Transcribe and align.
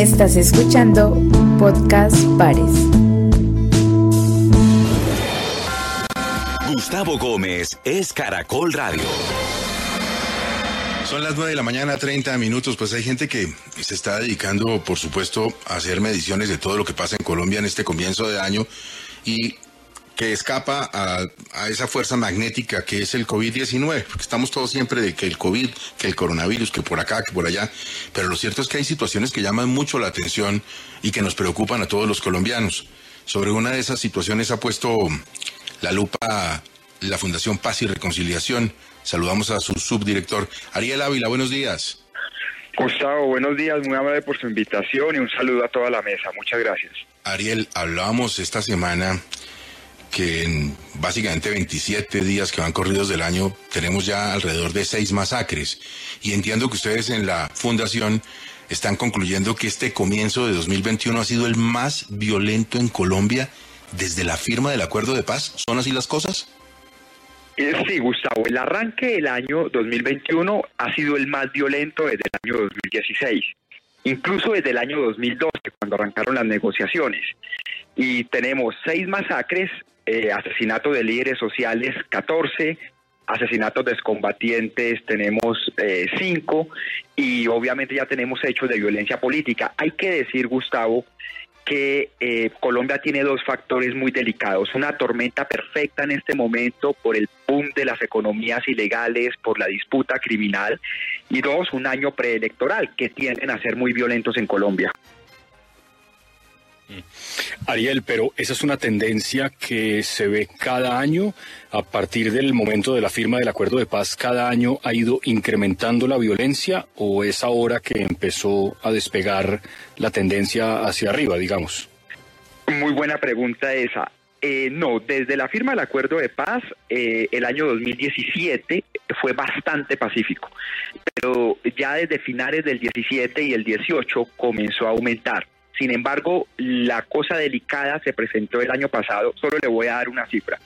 Estás 0.00 0.34
escuchando 0.36 1.14
Podcast 1.58 2.16
Pares. 2.38 2.72
Gustavo 6.72 7.18
Gómez 7.18 7.78
es 7.84 8.14
Caracol 8.14 8.72
Radio. 8.72 9.02
Son 11.04 11.22
las 11.22 11.36
9 11.36 11.50
de 11.50 11.56
la 11.56 11.62
mañana, 11.62 11.98
30 11.98 12.38
minutos. 12.38 12.78
Pues 12.78 12.94
hay 12.94 13.02
gente 13.02 13.28
que 13.28 13.52
se 13.78 13.92
está 13.92 14.20
dedicando, 14.20 14.82
por 14.82 14.98
supuesto, 14.98 15.52
a 15.66 15.76
hacer 15.76 16.00
mediciones 16.00 16.48
de 16.48 16.56
todo 16.56 16.78
lo 16.78 16.86
que 16.86 16.94
pasa 16.94 17.16
en 17.18 17.24
Colombia 17.26 17.58
en 17.58 17.66
este 17.66 17.84
comienzo 17.84 18.26
de 18.26 18.40
año 18.40 18.66
y 19.26 19.56
que 20.20 20.34
escapa 20.34 20.90
a, 20.92 21.68
esa 21.70 21.86
fuerza 21.86 22.14
magnética 22.14 22.84
que 22.84 23.00
es 23.00 23.14
el 23.14 23.26
COVID-19, 23.26 24.04
porque 24.04 24.20
estamos 24.20 24.50
todos 24.50 24.70
siempre 24.70 25.00
de 25.00 25.14
que 25.14 25.26
el 25.26 25.38
COVID, 25.38 25.70
que 25.96 26.08
el 26.08 26.14
coronavirus, 26.14 26.70
que 26.70 26.82
por 26.82 27.00
acá, 27.00 27.22
que 27.26 27.32
por 27.32 27.46
allá, 27.46 27.70
pero 28.12 28.28
lo 28.28 28.36
cierto 28.36 28.60
es 28.60 28.68
que 28.68 28.76
hay 28.76 28.84
situaciones 28.84 29.32
que 29.32 29.40
llaman 29.40 29.70
mucho 29.70 29.98
la 29.98 30.08
atención 30.08 30.62
y 31.00 31.10
que 31.10 31.22
nos 31.22 31.34
preocupan 31.34 31.80
a 31.80 31.86
todos 31.86 32.06
los 32.06 32.20
colombianos. 32.20 32.86
Sobre 33.24 33.50
una 33.50 33.70
de 33.70 33.78
esas 33.78 33.98
situaciones 33.98 34.50
ha 34.50 34.60
puesto 34.60 34.94
la 35.80 35.90
lupa 35.90 36.62
la 37.00 37.16
Fundación 37.16 37.56
Paz 37.56 37.80
y 37.80 37.86
Reconciliación. 37.86 38.74
Saludamos 39.02 39.50
a 39.50 39.58
su 39.58 39.72
subdirector, 39.72 40.50
Ariel 40.74 41.00
Ávila, 41.00 41.28
buenos 41.28 41.48
días. 41.48 42.04
Gustavo, 42.76 43.28
buenos 43.28 43.56
días, 43.56 43.78
muy 43.88 43.96
amable 43.96 44.20
por 44.20 44.38
su 44.38 44.46
invitación 44.48 45.16
y 45.16 45.18
un 45.18 45.30
saludo 45.30 45.64
a 45.64 45.68
toda 45.68 45.88
la 45.88 46.02
mesa. 46.02 46.30
Muchas 46.36 46.60
gracias. 46.60 46.92
Ariel, 47.24 47.68
hablábamos 47.72 48.38
esta 48.38 48.60
semana 48.60 49.18
que 50.10 50.44
en 50.44 50.76
básicamente 50.94 51.50
27 51.50 52.22
días 52.22 52.52
que 52.52 52.60
van 52.60 52.72
corridos 52.72 53.08
del 53.08 53.22
año 53.22 53.54
tenemos 53.72 54.06
ya 54.06 54.32
alrededor 54.32 54.72
de 54.72 54.84
seis 54.84 55.12
masacres. 55.12 55.80
Y 56.22 56.32
entiendo 56.32 56.68
que 56.68 56.76
ustedes 56.76 57.10
en 57.10 57.26
la 57.26 57.50
fundación 57.54 58.22
están 58.68 58.96
concluyendo 58.96 59.54
que 59.54 59.66
este 59.66 59.92
comienzo 59.92 60.46
de 60.46 60.52
2021 60.54 61.20
ha 61.20 61.24
sido 61.24 61.46
el 61.46 61.56
más 61.56 62.06
violento 62.10 62.78
en 62.78 62.88
Colombia 62.88 63.48
desde 63.92 64.24
la 64.24 64.36
firma 64.36 64.70
del 64.70 64.82
acuerdo 64.82 65.14
de 65.14 65.22
paz. 65.22 65.54
¿Son 65.56 65.78
así 65.78 65.90
las 65.92 66.06
cosas? 66.06 66.48
Eh, 67.56 67.72
sí, 67.86 67.98
Gustavo, 67.98 68.44
el 68.46 68.56
arranque 68.56 69.06
del 69.06 69.26
año 69.26 69.68
2021 69.68 70.62
ha 70.78 70.94
sido 70.94 71.16
el 71.16 71.26
más 71.26 71.52
violento 71.52 72.04
desde 72.04 72.22
el 72.32 72.52
año 72.52 72.62
2016, 72.62 73.44
incluso 74.04 74.52
desde 74.52 74.70
el 74.70 74.78
año 74.78 75.00
2012, 75.00 75.50
cuando 75.78 75.96
arrancaron 75.96 76.36
las 76.36 76.46
negociaciones. 76.46 77.22
Y 77.96 78.24
tenemos 78.24 78.74
seis 78.84 79.06
masacres 79.08 79.70
eh, 80.06 80.32
asesinatos 80.32 80.94
de 80.94 81.04
líderes 81.04 81.38
sociales 81.38 81.94
14, 82.08 82.78
asesinatos 83.26 83.84
de 83.84 83.92
excombatientes 83.92 85.04
tenemos 85.06 85.72
eh, 85.76 86.06
5 86.18 86.68
y 87.16 87.46
obviamente 87.46 87.94
ya 87.94 88.06
tenemos 88.06 88.40
hechos 88.44 88.68
de 88.68 88.78
violencia 88.78 89.20
política. 89.20 89.72
Hay 89.76 89.92
que 89.92 90.10
decir, 90.10 90.48
Gustavo, 90.48 91.04
que 91.64 92.10
eh, 92.18 92.50
Colombia 92.58 92.98
tiene 92.98 93.22
dos 93.22 93.44
factores 93.44 93.94
muy 93.94 94.10
delicados. 94.10 94.74
Una 94.74 94.96
tormenta 94.96 95.46
perfecta 95.46 96.02
en 96.02 96.12
este 96.12 96.34
momento 96.34 96.94
por 96.94 97.16
el 97.16 97.28
boom 97.46 97.70
de 97.76 97.84
las 97.84 98.02
economías 98.02 98.66
ilegales, 98.66 99.36
por 99.42 99.58
la 99.58 99.66
disputa 99.66 100.18
criminal. 100.18 100.80
Y 101.28 101.40
dos, 101.40 101.72
un 101.72 101.86
año 101.86 102.10
preelectoral 102.10 102.94
que 102.96 103.08
tienden 103.08 103.50
a 103.50 103.62
ser 103.62 103.76
muy 103.76 103.92
violentos 103.92 104.36
en 104.36 104.46
Colombia. 104.46 104.90
Ariel, 107.66 108.02
pero 108.02 108.32
esa 108.36 108.52
es 108.52 108.62
una 108.62 108.76
tendencia 108.76 109.50
que 109.50 110.02
se 110.02 110.28
ve 110.28 110.48
cada 110.58 110.98
año. 110.98 111.34
A 111.70 111.82
partir 111.82 112.32
del 112.32 112.52
momento 112.52 112.94
de 112.94 113.00
la 113.00 113.10
firma 113.10 113.38
del 113.38 113.48
acuerdo 113.48 113.78
de 113.78 113.86
paz, 113.86 114.16
cada 114.16 114.48
año 114.48 114.78
ha 114.82 114.92
ido 114.92 115.20
incrementando 115.24 116.08
la 116.08 116.18
violencia 116.18 116.86
o 116.96 117.24
es 117.24 117.44
ahora 117.44 117.80
que 117.80 118.02
empezó 118.02 118.76
a 118.82 118.90
despegar 118.90 119.60
la 119.96 120.10
tendencia 120.10 120.84
hacia 120.84 121.10
arriba, 121.10 121.36
digamos. 121.36 121.88
Muy 122.66 122.92
buena 122.92 123.18
pregunta 123.18 123.72
esa. 123.74 124.10
Eh, 124.42 124.70
no, 124.70 125.00
desde 125.00 125.36
la 125.36 125.48
firma 125.48 125.72
del 125.72 125.80
acuerdo 125.80 126.16
de 126.16 126.30
paz, 126.30 126.62
eh, 126.88 127.28
el 127.30 127.44
año 127.44 127.66
2017 127.66 128.84
fue 129.20 129.32
bastante 129.34 129.98
pacífico, 129.98 130.50
pero 131.14 131.58
ya 131.76 131.94
desde 131.94 132.18
finales 132.18 132.64
del 132.64 132.78
17 132.78 133.42
y 133.42 133.52
el 133.52 133.64
18 133.64 134.24
comenzó 134.36 134.86
a 134.86 134.90
aumentar. 134.90 135.46
Sin 135.80 135.94
embargo, 135.94 136.46
la 136.58 137.00
cosa 137.06 137.38
delicada 137.38 137.98
se 138.04 138.12
presentó 138.12 138.60
el 138.60 138.70
año 138.70 138.88
pasado. 138.88 139.32
Solo 139.40 139.56
le 139.62 139.66
voy 139.66 139.86
a 139.86 139.94
dar 139.94 140.10
una 140.10 140.26
cifra. 140.26 140.58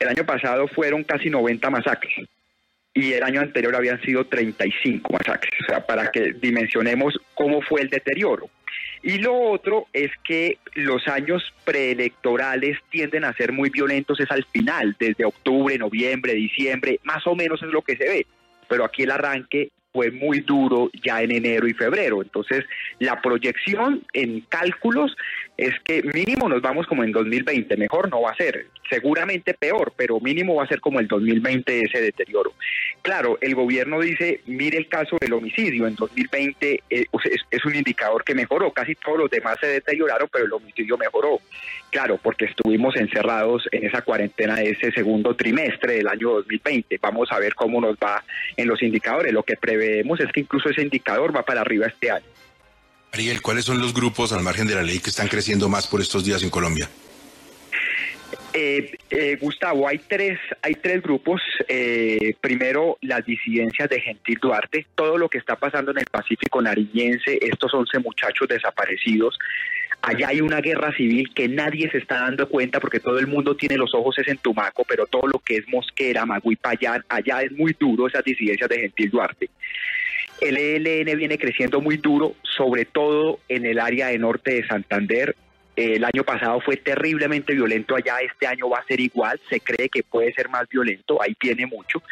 El 0.00 0.08
año 0.08 0.26
pasado 0.26 0.66
fueron 0.66 1.04
casi 1.04 1.30
90 1.30 1.70
masacres 1.70 2.28
y 2.92 3.12
el 3.12 3.22
año 3.22 3.40
anterior 3.40 3.76
habían 3.76 4.02
sido 4.02 4.26
35 4.26 5.12
masacres. 5.12 5.54
O 5.62 5.64
sea, 5.66 5.86
para 5.86 6.10
que 6.10 6.32
dimensionemos 6.32 7.20
cómo 7.34 7.62
fue 7.62 7.82
el 7.82 7.88
deterioro. 7.88 8.50
Y 9.04 9.18
lo 9.18 9.38
otro 9.38 9.86
es 9.92 10.10
que 10.24 10.58
los 10.74 11.06
años 11.06 11.54
preelectorales 11.64 12.78
tienden 12.90 13.22
a 13.22 13.34
ser 13.34 13.52
muy 13.52 13.70
violentos 13.70 14.18
es 14.18 14.30
al 14.32 14.44
final, 14.44 14.96
desde 14.98 15.24
octubre, 15.24 15.78
noviembre, 15.78 16.34
diciembre, 16.34 16.98
más 17.04 17.24
o 17.28 17.36
menos 17.36 17.62
es 17.62 17.68
lo 17.68 17.82
que 17.82 17.96
se 17.96 18.08
ve. 18.08 18.26
Pero 18.68 18.84
aquí 18.84 19.04
el 19.04 19.12
arranque 19.12 19.70
fue 19.92 20.10
muy 20.10 20.40
duro 20.40 20.90
ya 21.04 21.22
en 21.22 21.32
enero 21.32 21.66
y 21.66 21.74
febrero. 21.74 22.22
Entonces, 22.22 22.64
la 22.98 23.20
proyección 23.20 24.04
en 24.12 24.40
cálculos 24.42 25.16
es 25.58 25.74
que 25.80 26.04
mínimo 26.14 26.48
nos 26.48 26.62
vamos 26.62 26.86
como 26.86 27.02
en 27.02 27.10
2020, 27.10 27.76
mejor 27.76 28.08
no 28.08 28.22
va 28.22 28.30
a 28.30 28.36
ser, 28.36 28.66
seguramente 28.88 29.54
peor, 29.54 29.92
pero 29.96 30.20
mínimo 30.20 30.54
va 30.54 30.62
a 30.62 30.68
ser 30.68 30.80
como 30.80 31.00
el 31.00 31.08
2020 31.08 31.80
ese 31.80 32.00
deterioro. 32.00 32.52
Claro, 33.02 33.38
el 33.40 33.56
gobierno 33.56 34.00
dice, 34.00 34.40
mire 34.46 34.78
el 34.78 34.88
caso 34.88 35.16
del 35.20 35.32
homicidio, 35.32 35.88
en 35.88 35.96
2020 35.96 36.82
eh, 36.88 37.06
es, 37.50 37.64
un 37.64 37.74
indicador 37.74 38.22
que 38.22 38.36
mejoró, 38.36 38.70
casi 38.70 38.94
todos 38.94 39.18
los 39.18 39.30
demás 39.30 39.56
se 39.60 39.66
deterioraron, 39.66 40.28
pero 40.32 40.44
el 40.44 40.52
homicidio 40.52 40.96
mejoró. 40.96 41.40
Claro, 41.90 42.20
porque 42.22 42.44
estuvimos 42.44 42.94
encerrados 42.94 43.68
en 43.72 43.84
esa 43.84 44.02
cuarentena 44.02 44.56
de 44.56 44.70
ese 44.70 44.92
segundo 44.92 45.34
trimestre 45.34 45.94
del 45.94 46.06
año 46.06 46.34
2020. 46.34 46.98
Vamos 47.02 47.32
a 47.32 47.38
ver 47.40 47.54
cómo 47.56 47.80
nos 47.80 47.96
va 47.96 48.22
en 48.56 48.68
los 48.68 48.80
indicadores. 48.82 49.32
Lo 49.32 49.42
que 49.42 49.56
preveemos 49.56 50.20
es 50.20 50.30
que 50.30 50.40
incluso 50.40 50.68
ese 50.68 50.82
indicador 50.82 51.34
va 51.34 51.42
para 51.42 51.62
arriba 51.62 51.86
este 51.86 52.10
año. 52.12 52.26
Ariel, 53.12 53.40
¿cuáles 53.42 53.64
son 53.64 53.80
los 53.80 53.94
grupos 53.94 54.32
al 54.32 54.42
margen 54.42 54.66
de 54.66 54.74
la 54.74 54.82
ley 54.82 54.98
que 54.98 55.10
están 55.10 55.28
creciendo 55.28 55.68
más 55.68 55.86
por 55.86 56.00
estos 56.00 56.24
días 56.24 56.42
en 56.42 56.50
Colombia? 56.50 56.88
Eh, 58.52 58.96
eh, 59.10 59.36
Gustavo, 59.40 59.86
hay 59.86 59.98
tres, 59.98 60.38
hay 60.62 60.74
tres 60.74 61.02
grupos. 61.02 61.40
Eh, 61.68 62.34
primero, 62.40 62.98
las 63.02 63.24
disidencias 63.24 63.88
de 63.88 64.00
Gentil 64.00 64.38
Duarte. 64.40 64.86
Todo 64.94 65.16
lo 65.16 65.28
que 65.28 65.38
está 65.38 65.56
pasando 65.56 65.90
en 65.92 65.98
el 65.98 66.06
Pacífico 66.10 66.60
nariñense, 66.60 67.38
estos 67.40 67.72
11 67.72 67.98
muchachos 68.00 68.48
desaparecidos. 68.48 69.38
Allá 70.00 70.28
hay 70.28 70.40
una 70.40 70.60
guerra 70.60 70.94
civil 70.96 71.32
que 71.34 71.48
nadie 71.48 71.90
se 71.90 71.98
está 71.98 72.20
dando 72.20 72.48
cuenta 72.48 72.78
porque 72.78 73.00
todo 73.00 73.18
el 73.18 73.26
mundo 73.26 73.56
tiene 73.56 73.76
los 73.76 73.94
ojos 73.94 74.16
es 74.18 74.28
en 74.28 74.38
Tumaco, 74.38 74.84
pero 74.88 75.06
todo 75.06 75.26
lo 75.26 75.40
que 75.40 75.56
es 75.56 75.68
Mosquera, 75.68 76.24
Magui, 76.24 76.54
Payán, 76.54 77.04
allá 77.08 77.42
es 77.42 77.52
muy 77.52 77.76
duro 77.78 78.06
esas 78.06 78.22
disidencias 78.22 78.68
de 78.68 78.80
Gentil 78.80 79.10
Duarte. 79.10 79.50
El 80.40 80.56
ELN 80.56 81.18
viene 81.18 81.38
creciendo 81.38 81.80
muy 81.80 81.96
duro, 81.96 82.34
sobre 82.42 82.84
todo 82.84 83.40
en 83.48 83.66
el 83.66 83.78
área 83.78 84.08
de 84.08 84.18
norte 84.18 84.54
de 84.54 84.66
Santander. 84.66 85.34
El 85.74 86.04
año 86.04 86.24
pasado 86.24 86.60
fue 86.60 86.76
terriblemente 86.76 87.54
violento 87.54 87.94
allá, 87.94 88.18
este 88.18 88.48
año 88.48 88.68
va 88.68 88.78
a 88.78 88.84
ser 88.84 88.98
igual, 88.98 89.40
se 89.48 89.60
cree 89.60 89.88
que 89.88 90.02
puede 90.02 90.32
ser 90.32 90.48
más 90.48 90.68
violento, 90.68 91.22
ahí 91.22 91.34
tiene 91.34 91.66
mucho. 91.66 92.02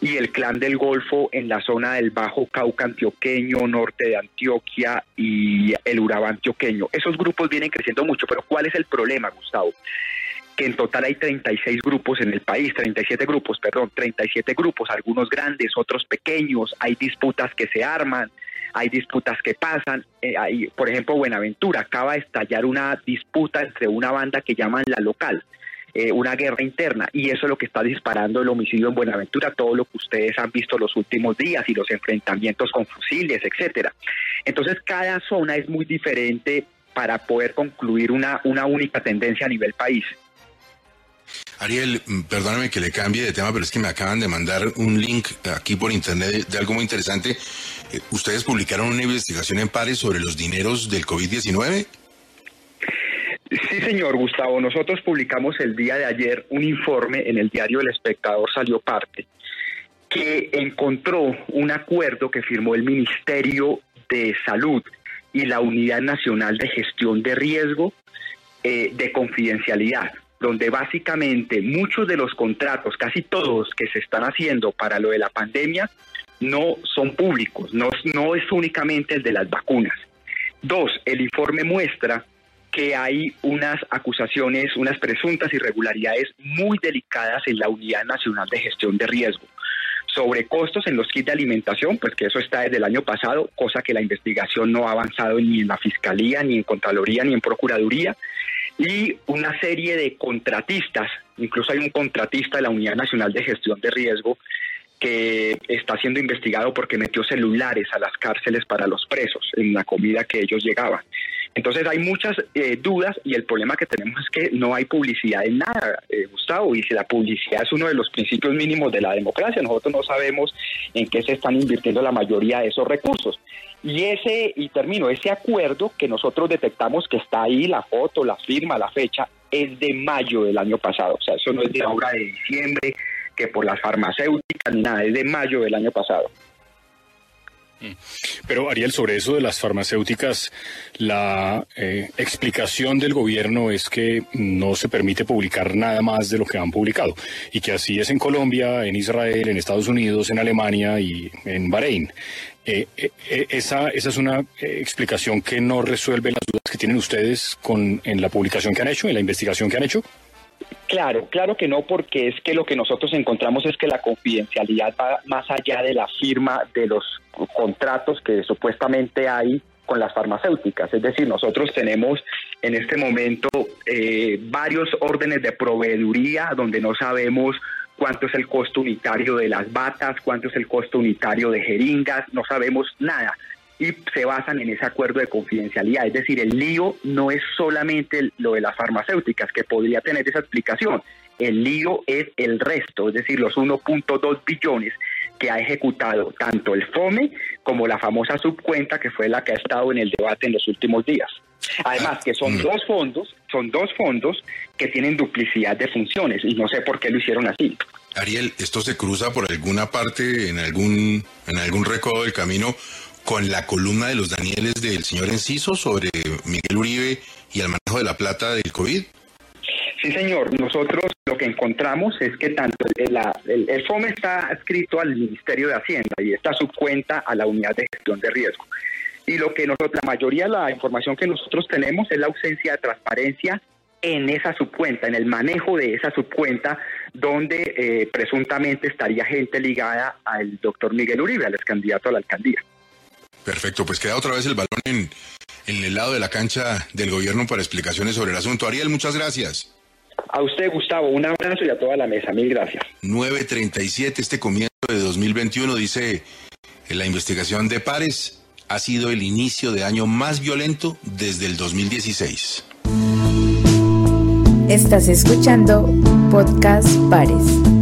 Y 0.00 0.16
el 0.16 0.32
clan 0.32 0.58
del 0.58 0.78
Golfo 0.78 1.28
en 1.30 1.46
la 1.46 1.60
zona 1.60 1.94
del 1.94 2.10
Bajo 2.10 2.46
Cauca 2.46 2.86
antioqueño, 2.86 3.66
norte 3.68 4.08
de 4.08 4.16
Antioquia 4.16 5.04
y 5.14 5.74
el 5.84 6.00
Urabá 6.00 6.30
antioqueño. 6.30 6.88
Esos 6.90 7.18
grupos 7.18 7.50
vienen 7.50 7.68
creciendo 7.68 8.04
mucho, 8.04 8.26
pero 8.26 8.42
¿cuál 8.42 8.66
es 8.66 8.74
el 8.74 8.86
problema, 8.86 9.28
Gustavo? 9.28 9.74
Que 10.56 10.66
en 10.66 10.74
total 10.76 11.04
hay 11.04 11.14
36 11.14 11.80
grupos 11.82 12.20
en 12.20 12.32
el 12.32 12.40
país, 12.40 12.72
37 12.74 13.24
grupos, 13.26 13.58
perdón, 13.58 13.90
37 13.94 14.54
grupos, 14.54 14.90
algunos 14.90 15.28
grandes, 15.28 15.72
otros 15.76 16.04
pequeños, 16.04 16.74
hay 16.78 16.94
disputas 16.94 17.54
que 17.54 17.66
se 17.68 17.84
arman, 17.84 18.30
hay 18.74 18.88
disputas 18.88 19.38
que 19.42 19.54
pasan, 19.54 20.04
eh, 20.20 20.34
hay, 20.38 20.66
por 20.68 20.88
ejemplo, 20.88 21.16
Buenaventura, 21.16 21.80
acaba 21.80 22.14
de 22.14 22.20
estallar 22.20 22.64
una 22.64 23.00
disputa 23.04 23.62
entre 23.62 23.88
una 23.88 24.10
banda 24.10 24.40
que 24.40 24.54
llaman 24.54 24.84
La 24.86 25.00
Local, 25.00 25.44
eh, 25.94 26.10
una 26.10 26.34
guerra 26.36 26.62
interna, 26.62 27.08
y 27.12 27.28
eso 27.30 27.46
es 27.46 27.50
lo 27.50 27.58
que 27.58 27.66
está 27.66 27.82
disparando 27.82 28.40
el 28.40 28.48
homicidio 28.48 28.88
en 28.88 28.94
Buenaventura, 28.94 29.52
todo 29.52 29.74
lo 29.74 29.84
que 29.84 29.98
ustedes 29.98 30.38
han 30.38 30.50
visto 30.50 30.78
los 30.78 30.96
últimos 30.96 31.36
días 31.36 31.64
y 31.68 31.74
los 31.74 31.90
enfrentamientos 31.90 32.70
con 32.70 32.86
fusiles, 32.86 33.42
etcétera. 33.44 33.92
Entonces, 34.44 34.78
cada 34.84 35.20
zona 35.20 35.56
es 35.56 35.68
muy 35.68 35.84
diferente 35.84 36.64
para 36.94 37.18
poder 37.18 37.54
concluir 37.54 38.10
una, 38.10 38.40
una 38.44 38.66
única 38.66 39.02
tendencia 39.02 39.46
a 39.46 39.48
nivel 39.48 39.72
país. 39.74 40.04
Ariel, 41.62 42.02
mm, 42.04 42.22
perdóname 42.22 42.70
que 42.70 42.80
le 42.80 42.90
cambie 42.90 43.22
de 43.22 43.32
tema, 43.32 43.52
pero 43.52 43.62
es 43.64 43.70
que 43.70 43.78
me 43.78 43.86
acaban 43.86 44.18
de 44.18 44.26
mandar 44.26 44.66
un 44.76 45.00
link 45.00 45.28
aquí 45.54 45.76
por 45.76 45.92
internet 45.92 46.48
de, 46.48 46.58
algo 46.58 46.74
muy 46.74 46.82
interesante. 46.82 47.30
Eh, 47.92 48.00
¿Ustedes 48.10 48.42
publicaron 48.42 48.88
una 48.88 49.02
investigación 49.04 49.60
en 49.60 49.68
pares 49.68 49.98
sobre 49.98 50.18
los 50.18 50.36
dineros 50.36 50.90
del 50.90 51.06
COVID-19? 51.06 51.86
Sí, 53.70 53.80
señor 53.80 54.16
Gustavo. 54.16 54.60
Nosotros 54.60 55.00
publicamos 55.02 55.54
el 55.60 55.76
día 55.76 55.96
de 55.96 56.06
ayer 56.06 56.46
un 56.50 56.64
informe 56.64 57.28
en 57.28 57.38
el 57.38 57.48
diario 57.48 57.80
El 57.80 57.90
Espectador, 57.90 58.50
salió 58.52 58.80
parte, 58.80 59.26
que 60.08 60.50
encontró 60.52 61.36
un 61.48 61.70
acuerdo 61.70 62.28
que 62.28 62.42
firmó 62.42 62.74
el 62.74 62.82
Ministerio 62.82 63.80
de 64.08 64.34
Salud 64.44 64.82
y 65.32 65.46
la 65.46 65.60
Unidad 65.60 66.00
Nacional 66.00 66.58
de 66.58 66.68
Gestión 66.68 67.22
de 67.22 67.36
Riesgo 67.36 67.92
eh, 68.64 68.90
de 68.94 69.12
Confidencialidad, 69.12 70.12
donde 70.42 70.68
básicamente 70.68 71.62
muchos 71.62 72.06
de 72.06 72.18
los 72.18 72.34
contratos, 72.34 72.96
casi 72.98 73.22
todos 73.22 73.70
que 73.74 73.86
se 73.86 74.00
están 74.00 74.24
haciendo 74.24 74.72
para 74.72 74.98
lo 74.98 75.10
de 75.10 75.18
la 75.18 75.30
pandemia, 75.30 75.88
no 76.40 76.76
son 76.82 77.14
públicos, 77.14 77.72
no, 77.72 77.88
no 78.12 78.34
es 78.34 78.50
únicamente 78.52 79.14
el 79.14 79.22
de 79.22 79.32
las 79.32 79.48
vacunas. 79.48 79.96
Dos, 80.60 80.90
el 81.04 81.20
informe 81.20 81.64
muestra 81.64 82.24
que 82.72 82.96
hay 82.96 83.34
unas 83.42 83.76
acusaciones, 83.90 84.76
unas 84.76 84.98
presuntas 84.98 85.52
irregularidades 85.52 86.30
muy 86.38 86.78
delicadas 86.82 87.42
en 87.46 87.58
la 87.58 87.68
Unidad 87.68 88.04
Nacional 88.04 88.48
de 88.50 88.58
Gestión 88.58 88.96
de 88.96 89.06
Riesgo. 89.06 89.46
Sobre 90.06 90.46
costos 90.46 90.86
en 90.86 90.96
los 90.96 91.08
kits 91.08 91.26
de 91.26 91.32
alimentación, 91.32 91.98
pues 91.98 92.14
que 92.14 92.26
eso 92.26 92.38
está 92.38 92.62
desde 92.62 92.78
el 92.78 92.84
año 92.84 93.02
pasado, 93.02 93.50
cosa 93.54 93.82
que 93.82 93.94
la 93.94 94.02
investigación 94.02 94.72
no 94.72 94.88
ha 94.88 94.92
avanzado 94.92 95.38
ni 95.38 95.60
en 95.60 95.68
la 95.68 95.78
Fiscalía, 95.78 96.42
ni 96.42 96.56
en 96.56 96.62
Contraloría, 96.64 97.24
ni 97.24 97.34
en 97.34 97.40
Procuraduría. 97.40 98.16
Y 98.84 99.16
una 99.26 99.56
serie 99.60 99.96
de 99.96 100.16
contratistas, 100.16 101.08
incluso 101.36 101.70
hay 101.70 101.78
un 101.78 101.90
contratista 101.90 102.56
de 102.56 102.62
la 102.64 102.70
Unidad 102.70 102.96
Nacional 102.96 103.32
de 103.32 103.44
Gestión 103.44 103.80
de 103.80 103.90
Riesgo 103.90 104.38
que 104.98 105.56
está 105.68 105.96
siendo 105.98 106.18
investigado 106.18 106.74
porque 106.74 106.98
metió 106.98 107.22
celulares 107.22 107.86
a 107.92 108.00
las 108.00 108.12
cárceles 108.18 108.64
para 108.66 108.88
los 108.88 109.06
presos 109.06 109.48
en 109.56 109.72
la 109.72 109.84
comida 109.84 110.24
que 110.24 110.40
ellos 110.40 110.64
llegaban. 110.64 111.00
Entonces 111.54 111.86
hay 111.86 111.98
muchas 111.98 112.36
eh, 112.54 112.76
dudas 112.76 113.18
y 113.24 113.34
el 113.34 113.44
problema 113.44 113.76
que 113.76 113.86
tenemos 113.86 114.20
es 114.20 114.30
que 114.30 114.50
no 114.56 114.74
hay 114.74 114.86
publicidad 114.86 115.44
en 115.44 115.58
nada, 115.58 115.98
eh, 116.08 116.26
Gustavo, 116.30 116.74
y 116.74 116.82
si 116.82 116.94
la 116.94 117.04
publicidad 117.04 117.62
es 117.62 117.72
uno 117.72 117.88
de 117.88 117.94
los 117.94 118.08
principios 118.10 118.54
mínimos 118.54 118.90
de 118.90 119.02
la 119.02 119.12
democracia, 119.12 119.60
nosotros 119.60 119.92
no 119.92 120.02
sabemos 120.02 120.54
en 120.94 121.06
qué 121.08 121.22
se 121.22 121.32
están 121.32 121.56
invirtiendo 121.60 122.00
la 122.00 122.12
mayoría 122.12 122.60
de 122.60 122.68
esos 122.68 122.88
recursos. 122.88 123.38
Y 123.82 124.04
ese, 124.04 124.52
y 124.56 124.68
termino, 124.68 125.10
ese 125.10 125.30
acuerdo 125.30 125.92
que 125.98 126.08
nosotros 126.08 126.48
detectamos 126.48 127.06
que 127.08 127.18
está 127.18 127.42
ahí, 127.42 127.66
la 127.66 127.82
foto, 127.82 128.24
la 128.24 128.36
firma, 128.36 128.78
la 128.78 128.90
fecha, 128.90 129.28
es 129.50 129.78
de 129.78 129.92
mayo 129.92 130.44
del 130.44 130.56
año 130.56 130.78
pasado, 130.78 131.14
o 131.14 131.20
sea, 131.20 131.34
eso 131.34 131.52
no 131.52 131.62
es 131.62 131.72
de 131.72 131.82
ahora 131.82 132.10
de 132.12 132.20
diciembre, 132.20 132.94
que 133.36 133.48
por 133.48 133.64
las 133.64 133.80
farmacéuticas 133.80 134.74
ni 134.74 134.82
nada, 134.82 135.04
es 135.04 135.12
de 135.12 135.24
mayo 135.24 135.60
del 135.60 135.74
año 135.74 135.90
pasado. 135.90 136.30
Pero 138.46 138.70
Ariel, 138.70 138.92
sobre 138.92 139.16
eso 139.16 139.34
de 139.34 139.40
las 139.40 139.58
farmacéuticas, 139.58 140.52
la 140.98 141.66
eh, 141.76 142.10
explicación 142.16 142.98
del 142.98 143.14
gobierno 143.14 143.70
es 143.70 143.88
que 143.88 144.24
no 144.34 144.74
se 144.74 144.88
permite 144.88 145.24
publicar 145.24 145.74
nada 145.74 146.02
más 146.02 146.28
de 146.30 146.38
lo 146.38 146.44
que 146.44 146.58
han 146.58 146.70
publicado 146.70 147.14
y 147.52 147.60
que 147.60 147.72
así 147.72 147.98
es 147.98 148.10
en 148.10 148.18
Colombia, 148.18 148.84
en 148.86 148.96
Israel, 148.96 149.48
en 149.48 149.56
Estados 149.56 149.88
Unidos, 149.88 150.30
en 150.30 150.38
Alemania 150.38 151.00
y 151.00 151.30
en 151.44 151.70
Bahrein. 151.70 152.12
Eh, 152.64 152.86
eh, 152.96 153.10
esa, 153.48 153.88
esa 153.88 154.08
es 154.08 154.16
una 154.16 154.44
explicación 154.60 155.42
que 155.42 155.60
no 155.60 155.82
resuelve 155.82 156.30
las 156.30 156.42
dudas 156.46 156.70
que 156.70 156.78
tienen 156.78 156.96
ustedes 156.96 157.58
con, 157.60 158.00
en 158.04 158.20
la 158.20 158.28
publicación 158.28 158.74
que 158.74 158.82
han 158.82 158.88
hecho, 158.88 159.08
en 159.08 159.14
la 159.14 159.20
investigación 159.20 159.68
que 159.68 159.76
han 159.76 159.82
hecho. 159.82 160.02
Claro, 160.86 161.26
claro 161.30 161.56
que 161.56 161.68
no, 161.68 161.82
porque 161.82 162.28
es 162.28 162.40
que 162.42 162.54
lo 162.54 162.64
que 162.64 162.76
nosotros 162.76 163.12
encontramos 163.14 163.64
es 163.66 163.76
que 163.76 163.86
la 163.86 164.00
confidencialidad 164.00 164.94
va 165.00 165.20
más 165.26 165.50
allá 165.50 165.82
de 165.82 165.94
la 165.94 166.06
firma 166.06 166.62
de 166.74 166.86
los 166.86 167.04
contratos 167.54 168.20
que 168.20 168.42
supuestamente 168.42 169.28
hay 169.28 169.60
con 169.86 169.98
las 169.98 170.12
farmacéuticas. 170.14 170.92
Es 170.94 171.02
decir, 171.02 171.26
nosotros 171.26 171.72
tenemos 171.74 172.22
en 172.60 172.74
este 172.74 172.96
momento 172.96 173.48
eh, 173.86 174.38
varios 174.40 174.88
órdenes 175.00 175.42
de 175.42 175.52
proveeduría 175.52 176.52
donde 176.56 176.80
no 176.80 176.94
sabemos 176.94 177.56
cuánto 177.96 178.26
es 178.26 178.34
el 178.34 178.48
costo 178.48 178.80
unitario 178.80 179.36
de 179.36 179.48
las 179.48 179.72
batas, 179.72 180.16
cuánto 180.22 180.48
es 180.48 180.56
el 180.56 180.66
costo 180.66 180.98
unitario 180.98 181.50
de 181.50 181.60
jeringas, 181.60 182.24
no 182.32 182.42
sabemos 182.44 182.88
nada 182.98 183.36
y 183.78 183.94
se 184.14 184.24
basan 184.24 184.60
en 184.60 184.70
ese 184.70 184.86
acuerdo 184.86 185.20
de 185.20 185.26
confidencialidad. 185.26 186.06
Es 186.06 186.12
decir, 186.12 186.40
el 186.40 186.50
lío 186.50 186.96
no 187.04 187.30
es 187.30 187.42
solamente 187.56 188.30
lo 188.38 188.52
de 188.52 188.60
las 188.60 188.76
farmacéuticas, 188.76 189.50
que 189.52 189.64
podría 189.64 190.00
tener 190.00 190.28
esa 190.28 190.40
explicación. 190.40 191.02
El 191.38 191.64
lío 191.64 192.02
es 192.06 192.28
el 192.36 192.60
resto, 192.60 193.08
es 193.08 193.14
decir, 193.14 193.40
los 193.40 193.54
1.2 193.56 194.40
billones 194.46 194.92
que 195.38 195.50
ha 195.50 195.58
ejecutado 195.58 196.32
tanto 196.38 196.74
el 196.74 196.86
FOME 196.86 197.32
como 197.64 197.88
la 197.88 197.98
famosa 197.98 198.38
subcuenta 198.38 199.00
que 199.00 199.10
fue 199.10 199.28
la 199.28 199.42
que 199.42 199.52
ha 199.52 199.56
estado 199.56 199.90
en 199.90 199.98
el 199.98 200.10
debate 200.16 200.46
en 200.46 200.52
los 200.52 200.68
últimos 200.68 201.04
días. 201.04 201.28
Además 201.84 202.18
que 202.24 202.34
son 202.34 202.54
mm. 202.54 202.62
dos 202.62 202.84
fondos, 202.86 203.36
son 203.50 203.70
dos 203.70 203.90
fondos 203.96 204.42
que 204.76 204.88
tienen 204.88 205.16
duplicidad 205.16 205.76
de 205.76 205.88
funciones 205.88 206.44
y 206.44 206.54
no 206.54 206.68
sé 206.68 206.82
por 206.82 207.00
qué 207.00 207.10
lo 207.10 207.18
hicieron 207.18 207.48
así. 207.48 207.76
Ariel, 208.14 208.52
esto 208.58 208.80
se 208.82 208.96
cruza 208.96 209.32
por 209.32 209.50
alguna 209.50 209.90
parte 209.90 210.48
en 210.48 210.58
algún 210.58 211.24
en 211.46 211.58
algún 211.58 211.84
recodo 211.84 212.24
del 212.24 212.32
camino 212.32 212.74
con 213.24 213.50
la 213.50 213.66
columna 213.66 214.08
de 214.08 214.14
los 214.14 214.30
Danieles 214.30 214.74
del 214.74 215.04
señor 215.04 215.28
Enciso 215.28 215.74
sobre 215.74 216.10
Miguel 216.44 216.76
Uribe 216.76 217.18
y 217.52 217.60
el 217.60 217.68
manejo 217.68 217.98
de 217.98 218.04
la 218.04 218.16
plata 218.16 218.54
del 218.54 218.72
COVID? 218.72 219.02
Sí, 220.02 220.10
señor. 220.10 220.58
Nosotros 220.58 221.04
lo 221.26 221.38
que 221.38 221.44
encontramos 221.44 222.14
es 222.20 222.36
que 222.36 222.50
tanto 222.50 222.76
el, 222.96 223.16
el, 223.68 223.86
FOME 223.86 224.08
está 224.08 224.48
adscrito 224.48 225.00
al 225.00 225.14
Ministerio 225.14 225.68
de 225.68 225.74
Hacienda 225.74 226.16
y 226.18 226.32
está 226.32 226.52
subcuenta 226.52 227.20
a 227.20 227.36
la 227.36 227.46
Unidad 227.46 227.76
de 227.76 227.86
Gestión 227.92 228.18
de 228.18 228.30
Riesgo. 228.30 228.66
Y 229.26 229.38
lo 229.38 229.54
que 229.54 229.66
nosotros, 229.66 229.92
la 230.02 230.06
mayoría 230.06 230.44
de 230.44 230.50
la 230.50 230.70
información 230.72 231.14
que 231.14 231.28
nosotros 231.28 231.68
tenemos 231.68 232.10
es 232.10 232.18
la 232.18 232.26
ausencia 232.26 232.72
de 232.72 232.78
transparencia 232.78 233.62
en 234.02 234.28
esa 234.28 234.52
subcuenta, 234.54 235.06
en 235.06 235.14
el 235.14 235.26
manejo 235.26 235.76
de 235.76 235.94
esa 235.94 236.10
subcuenta, 236.10 236.76
donde 237.14 237.74
eh, 237.76 238.08
presuntamente 238.12 238.88
estaría 238.88 239.24
gente 239.24 239.60
ligada 239.60 240.16
al 240.24 240.58
doctor 240.60 240.92
Miguel 240.92 241.20
Uribe, 241.20 241.46
al 241.46 241.54
ex 241.54 241.64
candidato 241.64 242.08
a 242.08 242.12
la 242.12 242.18
alcaldía. 242.18 242.60
Perfecto, 243.44 243.84
pues 243.84 243.98
queda 243.98 244.16
otra 244.16 244.32
vez 244.32 244.46
el 244.46 244.54
balón 244.54 244.68
en, 244.84 245.10
en 245.66 245.84
el 245.84 245.94
lado 245.94 246.12
de 246.12 246.20
la 246.20 246.28
cancha 246.28 246.86
del 246.92 247.10
gobierno 247.10 247.46
para 247.46 247.60
explicaciones 247.60 248.14
sobre 248.14 248.30
el 248.30 248.36
asunto. 248.36 248.66
Ariel, 248.66 248.88
muchas 248.88 249.16
gracias. 249.16 249.72
A 250.28 250.42
usted, 250.42 250.70
Gustavo, 250.70 251.08
un 251.08 251.26
abrazo 251.26 251.64
y 251.64 251.70
a 251.70 251.78
toda 251.78 251.96
la 251.96 252.06
mesa. 252.06 252.32
Mil 252.32 252.48
gracias. 252.48 252.82
9.37, 253.02 254.18
este 254.18 254.38
comienzo 254.38 254.70
de 254.88 254.98
2021, 254.98 255.74
dice 255.74 256.22
la 256.88 257.06
investigación 257.06 257.68
de 257.68 257.80
Pares, 257.80 258.42
ha 258.68 258.78
sido 258.78 259.10
el 259.10 259.22
inicio 259.22 259.72
de 259.72 259.84
año 259.84 260.06
más 260.06 260.40
violento 260.40 260.96
desde 261.02 261.46
el 261.46 261.56
2016. 261.56 262.64
Estás 264.68 265.08
escuchando 265.08 265.86
Podcast 266.30 266.88
Pares. 267.10 267.81